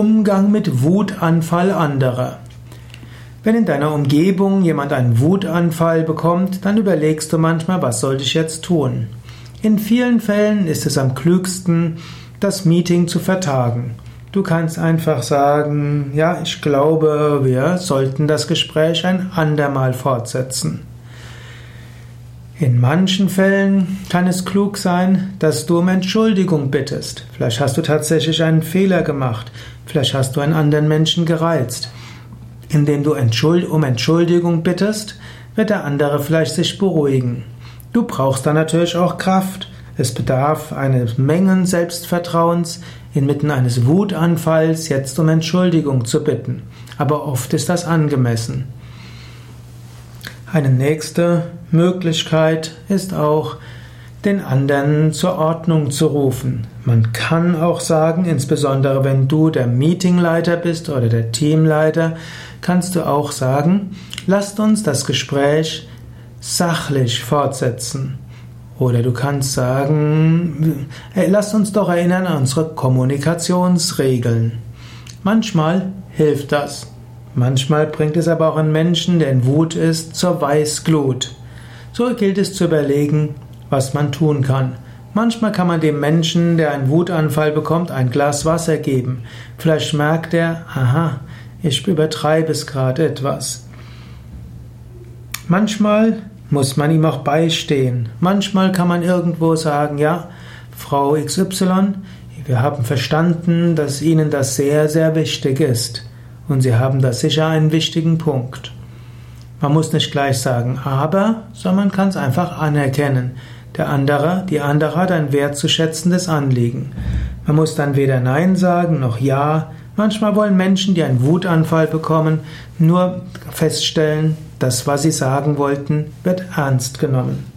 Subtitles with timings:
[0.00, 2.38] Umgang mit Wutanfall anderer.
[3.44, 8.32] Wenn in deiner Umgebung jemand einen Wutanfall bekommt, dann überlegst du manchmal, was sollte ich
[8.32, 9.08] jetzt tun?
[9.60, 11.98] In vielen Fällen ist es am klügsten,
[12.40, 13.90] das Meeting zu vertagen.
[14.32, 20.86] Du kannst einfach sagen, ja, ich glaube, wir sollten das Gespräch ein andermal fortsetzen.
[22.60, 27.24] In manchen Fällen kann es klug sein, dass du um Entschuldigung bittest.
[27.32, 29.50] Vielleicht hast du tatsächlich einen Fehler gemacht.
[29.86, 31.90] Vielleicht hast du einen anderen Menschen gereizt.
[32.68, 35.18] Indem du um Entschuldigung bittest,
[35.54, 37.44] wird der andere vielleicht sich beruhigen.
[37.94, 39.70] Du brauchst dann natürlich auch Kraft.
[39.96, 42.82] Es bedarf eines Mengen Selbstvertrauens,
[43.14, 46.64] inmitten eines Wutanfalls jetzt um Entschuldigung zu bitten.
[46.98, 48.66] Aber oft ist das angemessen.
[50.52, 53.56] Eine nächste Möglichkeit ist auch,
[54.24, 56.66] den anderen zur Ordnung zu rufen.
[56.84, 62.16] Man kann auch sagen, insbesondere wenn du der Meetingleiter bist oder der Teamleiter,
[62.60, 63.96] kannst du auch sagen,
[64.26, 65.88] lasst uns das Gespräch
[66.40, 68.18] sachlich fortsetzen.
[68.78, 74.58] Oder du kannst sagen, lasst uns doch erinnern an unsere Kommunikationsregeln.
[75.22, 76.86] Manchmal hilft das.
[77.34, 81.34] Manchmal bringt es aber auch einen Menschen, der in Wut ist, zur Weißglut.
[81.92, 83.34] So gilt es zu überlegen,
[83.68, 84.76] was man tun kann.
[85.12, 89.24] Manchmal kann man dem Menschen, der einen Wutanfall bekommt, ein Glas Wasser geben.
[89.58, 91.20] Vielleicht merkt er, aha,
[91.62, 93.66] ich übertreibe es gerade etwas.
[95.48, 98.08] Manchmal muss man ihm auch beistehen.
[98.20, 100.28] Manchmal kann man irgendwo sagen, ja,
[100.76, 101.94] Frau XY,
[102.46, 106.04] wir haben verstanden, dass Ihnen das sehr, sehr wichtig ist.
[106.48, 108.72] Und Sie haben da sicher einen wichtigen Punkt.
[109.60, 113.32] Man muss nicht gleich sagen, aber, sondern man kann es einfach anerkennen.
[113.76, 116.92] Der andere, die andere hat ein wertzuschätzendes Anliegen.
[117.46, 119.70] Man muss dann weder Nein sagen noch Ja.
[119.96, 122.40] Manchmal wollen Menschen, die einen Wutanfall bekommen,
[122.78, 127.49] nur feststellen, das, was sie sagen wollten, wird ernst genommen.